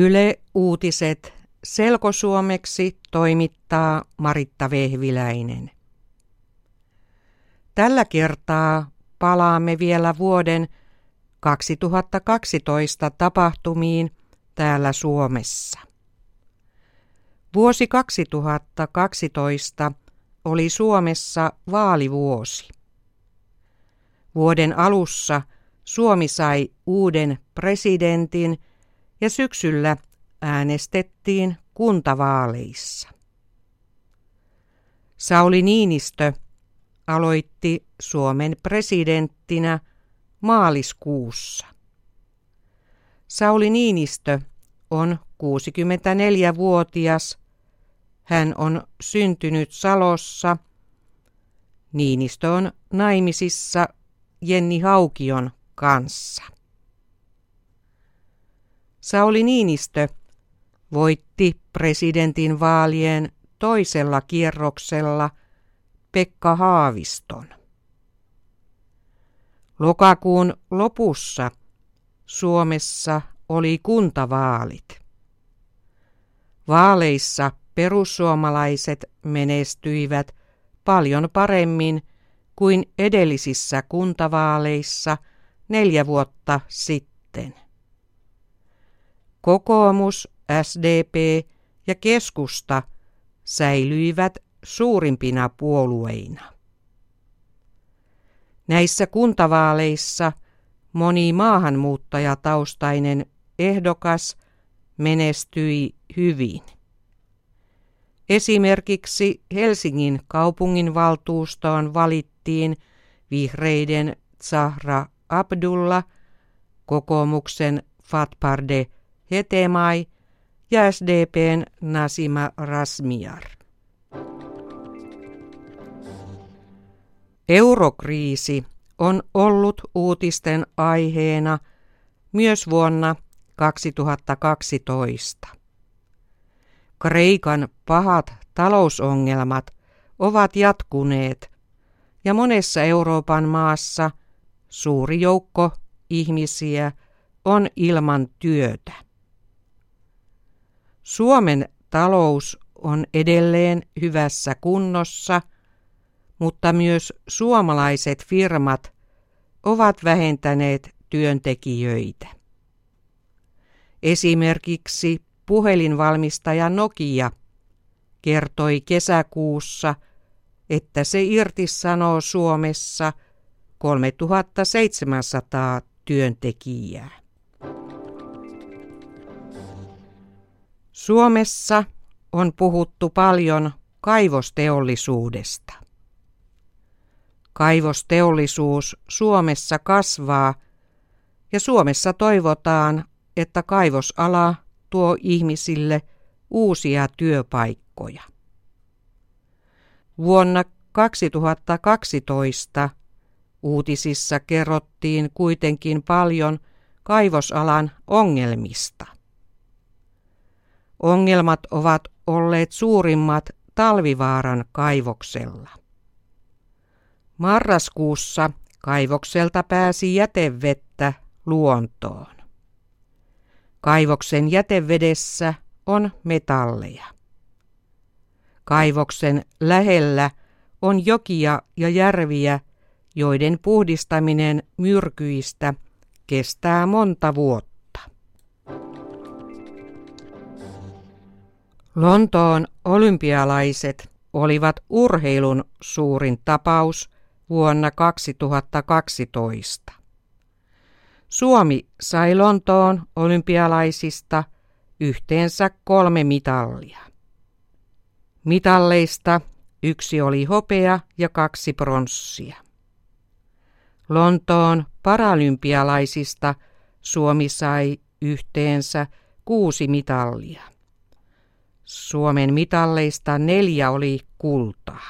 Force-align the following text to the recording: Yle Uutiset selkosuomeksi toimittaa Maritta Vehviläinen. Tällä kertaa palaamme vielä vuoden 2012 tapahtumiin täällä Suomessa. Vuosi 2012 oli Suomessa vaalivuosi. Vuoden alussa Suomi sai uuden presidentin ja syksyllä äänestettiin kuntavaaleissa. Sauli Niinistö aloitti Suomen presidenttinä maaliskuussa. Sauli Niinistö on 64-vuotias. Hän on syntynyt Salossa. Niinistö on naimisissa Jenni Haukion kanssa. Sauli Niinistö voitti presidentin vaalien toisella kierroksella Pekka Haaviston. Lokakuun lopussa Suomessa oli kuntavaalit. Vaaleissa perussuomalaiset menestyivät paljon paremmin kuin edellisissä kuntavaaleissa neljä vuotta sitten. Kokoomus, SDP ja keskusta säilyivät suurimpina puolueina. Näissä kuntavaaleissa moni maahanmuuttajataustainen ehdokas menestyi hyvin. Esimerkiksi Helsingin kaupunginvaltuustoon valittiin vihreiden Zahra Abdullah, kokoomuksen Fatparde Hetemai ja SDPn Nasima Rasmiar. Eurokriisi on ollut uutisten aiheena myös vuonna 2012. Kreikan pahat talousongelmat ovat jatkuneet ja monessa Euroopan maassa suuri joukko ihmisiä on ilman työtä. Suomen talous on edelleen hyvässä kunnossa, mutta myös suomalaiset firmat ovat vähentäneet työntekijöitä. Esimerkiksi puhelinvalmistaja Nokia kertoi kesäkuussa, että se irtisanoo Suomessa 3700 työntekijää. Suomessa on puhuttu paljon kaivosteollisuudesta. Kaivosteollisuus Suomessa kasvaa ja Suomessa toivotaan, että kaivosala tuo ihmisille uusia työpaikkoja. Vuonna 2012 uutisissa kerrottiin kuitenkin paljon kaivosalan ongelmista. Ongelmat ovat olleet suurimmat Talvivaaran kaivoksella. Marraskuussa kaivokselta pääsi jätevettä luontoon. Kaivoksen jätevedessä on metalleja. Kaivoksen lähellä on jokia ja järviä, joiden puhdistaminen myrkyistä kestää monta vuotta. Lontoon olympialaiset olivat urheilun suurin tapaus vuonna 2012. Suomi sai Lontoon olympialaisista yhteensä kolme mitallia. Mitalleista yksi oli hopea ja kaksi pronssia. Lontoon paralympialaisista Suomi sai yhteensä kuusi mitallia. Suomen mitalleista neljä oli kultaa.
Yle 0.00 0.40
Uutiset 0.54 1.32
selkosuomeksi 1.64 2.98
toimittaa 3.10 4.04
Maritta 4.16 4.70
Vehviläinen. 4.70 5.70
Tällä 7.74 8.04
kertaa 8.04 8.90
palaamme 9.18 9.78
vielä 9.78 10.14
vuoden 10.18 10.68
2012 11.40 13.10
tapahtumiin 13.10 14.10
täällä 14.54 14.92
Suomessa. 14.92 15.80
Vuosi 17.54 17.86
2012 17.86 19.92
oli 20.44 20.70
Suomessa 20.70 21.52
vaalivuosi. 21.70 22.68
Vuoden 24.34 24.78
alussa 24.78 25.42
Suomi 25.84 26.28
sai 26.28 26.68
uuden 26.86 27.38
presidentin 27.54 28.58
ja 29.20 29.30
syksyllä 29.30 29.96
äänestettiin 30.42 31.56
kuntavaaleissa. 31.74 33.08
Sauli 35.16 35.62
Niinistö 35.62 36.32
aloitti 37.06 37.86
Suomen 38.00 38.56
presidenttinä 38.62 39.78
maaliskuussa. 40.40 41.66
Sauli 43.28 43.70
Niinistö 43.70 44.38
on 44.90 45.18
64-vuotias. 45.42 47.38
Hän 48.24 48.54
on 48.58 48.82
syntynyt 49.00 49.72
Salossa. 49.72 50.56
Niinistö 51.92 52.52
on 52.52 52.72
naimisissa 52.92 53.88
Jenni 54.40 54.78
Haukion 54.80 55.50
kanssa. 55.74 56.57
Sauli 59.08 59.42
Niinistö 59.42 60.08
voitti 60.92 61.60
presidentin 61.72 62.60
vaalien 62.60 63.32
toisella 63.58 64.20
kierroksella 64.20 65.30
Pekka 66.12 66.56
Haaviston. 66.56 67.46
Lokakuun 69.78 70.56
lopussa 70.70 71.50
Suomessa 72.26 73.20
oli 73.48 73.80
kuntavaalit. 73.82 75.00
Vaaleissa 76.68 77.52
perussuomalaiset 77.74 79.04
menestyivät 79.24 80.34
paljon 80.84 81.28
paremmin 81.32 82.02
kuin 82.56 82.92
edellisissä 82.98 83.82
kuntavaaleissa 83.82 85.18
neljä 85.68 86.06
vuotta 86.06 86.60
sitten. 86.68 87.67
Kokoomus, 89.40 90.28
SDP 90.62 91.46
ja 91.86 91.94
keskusta 91.94 92.82
säilyivät 93.44 94.38
suurimpina 94.62 95.48
puolueina. 95.48 96.52
Näissä 98.68 99.06
kuntavaaleissa 99.06 100.32
moni 100.92 101.32
maahanmuuttajataustainen 101.32 103.26
ehdokas 103.58 104.36
menestyi 104.96 105.94
hyvin. 106.16 106.62
Esimerkiksi 108.28 109.42
Helsingin 109.54 110.20
kaupunginvaltuustoon 110.28 111.94
valittiin 111.94 112.76
vihreiden 113.30 114.16
Zahra 114.42 115.06
Abdullah, 115.28 116.04
kokoomuksen 116.86 117.82
Fatparde 118.02 118.86
Hetemai 119.30 120.06
ja 120.70 120.92
SDPn 120.92 121.62
Nasima 121.80 122.50
Rasmiar. 122.56 123.42
Eurokriisi 127.48 128.64
on 128.98 129.22
ollut 129.34 129.82
uutisten 129.94 130.66
aiheena 130.76 131.58
myös 132.32 132.70
vuonna 132.70 133.16
2012. 133.56 135.48
Kreikan 136.98 137.68
pahat 137.86 138.34
talousongelmat 138.54 139.74
ovat 140.18 140.56
jatkuneet 140.56 141.50
ja 142.24 142.34
monessa 142.34 142.82
Euroopan 142.82 143.44
maassa 143.44 144.10
suuri 144.68 145.20
joukko 145.20 145.70
ihmisiä 146.10 146.92
on 147.44 147.66
ilman 147.76 148.28
työtä. 148.38 149.07
Suomen 151.08 151.68
talous 151.90 152.58
on 152.74 153.06
edelleen 153.14 153.82
hyvässä 154.00 154.54
kunnossa, 154.60 155.42
mutta 156.38 156.72
myös 156.72 157.12
suomalaiset 157.28 158.26
firmat 158.26 158.92
ovat 159.62 160.04
vähentäneet 160.04 160.94
työntekijöitä. 161.10 162.26
Esimerkiksi 164.02 165.22
puhelinvalmistaja 165.46 166.68
Nokia 166.68 167.30
kertoi 168.22 168.80
kesäkuussa, 168.80 169.94
että 170.70 171.04
se 171.04 171.22
irtisanoo 171.22 172.20
Suomessa 172.20 173.12
3700 173.78 175.80
työntekijää. 176.04 177.27
Suomessa 180.98 181.84
on 182.32 182.52
puhuttu 182.52 183.10
paljon 183.10 183.72
kaivosteollisuudesta. 184.00 185.72
Kaivosteollisuus 187.52 188.96
Suomessa 189.08 189.78
kasvaa 189.78 190.54
ja 191.52 191.60
Suomessa 191.60 192.12
toivotaan, 192.12 193.04
että 193.36 193.62
kaivosala 193.62 194.54
tuo 194.90 195.16
ihmisille 195.20 196.02
uusia 196.50 197.06
työpaikkoja. 197.16 198.22
Vuonna 200.18 200.64
2012 200.92 202.90
uutisissa 203.62 204.40
kerrottiin 204.40 205.30
kuitenkin 205.34 206.02
paljon 206.02 206.58
kaivosalan 207.02 207.90
ongelmista. 208.06 209.17
Ongelmat 211.02 211.60
ovat 211.70 212.02
olleet 212.26 212.72
suurimmat 212.72 213.48
Talvivaaran 213.74 214.64
kaivoksella. 214.72 215.70
Marraskuussa 217.38 218.50
kaivokselta 218.78 219.62
pääsi 219.62 220.14
jätevettä 220.14 221.12
luontoon. 221.46 222.26
Kaivoksen 223.80 224.50
jätevedessä 224.50 225.54
on 225.86 226.10
metalleja. 226.24 227.04
Kaivoksen 228.64 229.42
lähellä 229.60 230.30
on 230.82 231.06
jokia 231.06 231.62
ja 231.76 231.88
järviä, 231.88 232.60
joiden 233.14 233.58
puhdistaminen 233.62 234.62
myrkyistä 234.76 235.74
kestää 236.26 236.86
monta 236.86 237.34
vuotta. 237.34 237.67
Lontoon 242.00 242.66
olympialaiset 242.84 244.10
olivat 244.32 244.76
urheilun 244.88 245.64
suurin 245.82 246.38
tapaus 246.44 247.10
vuonna 247.50 247.90
2012. 247.90 249.92
Suomi 251.28 251.86
sai 252.00 252.34
Lontoon 252.34 253.02
olympialaisista 253.16 254.44
yhteensä 255.00 255.70
kolme 255.84 256.24
mitallia. 256.24 256.98
Mitalleista 258.44 259.40
yksi 259.82 260.20
oli 260.20 260.44
hopea 260.44 261.00
ja 261.18 261.28
kaksi 261.28 261.72
pronssia. 261.72 262.56
Lontoon 264.08 264.84
paralympialaisista 265.02 266.54
Suomi 267.02 267.48
sai 267.48 267.98
yhteensä 268.22 269.06
kuusi 269.44 269.88
mitallia. 269.88 270.77
Suomen 271.88 272.54
mitalleista 272.54 273.38
neljä 273.38 273.90
oli 273.90 274.20
kultaa. 274.38 275.06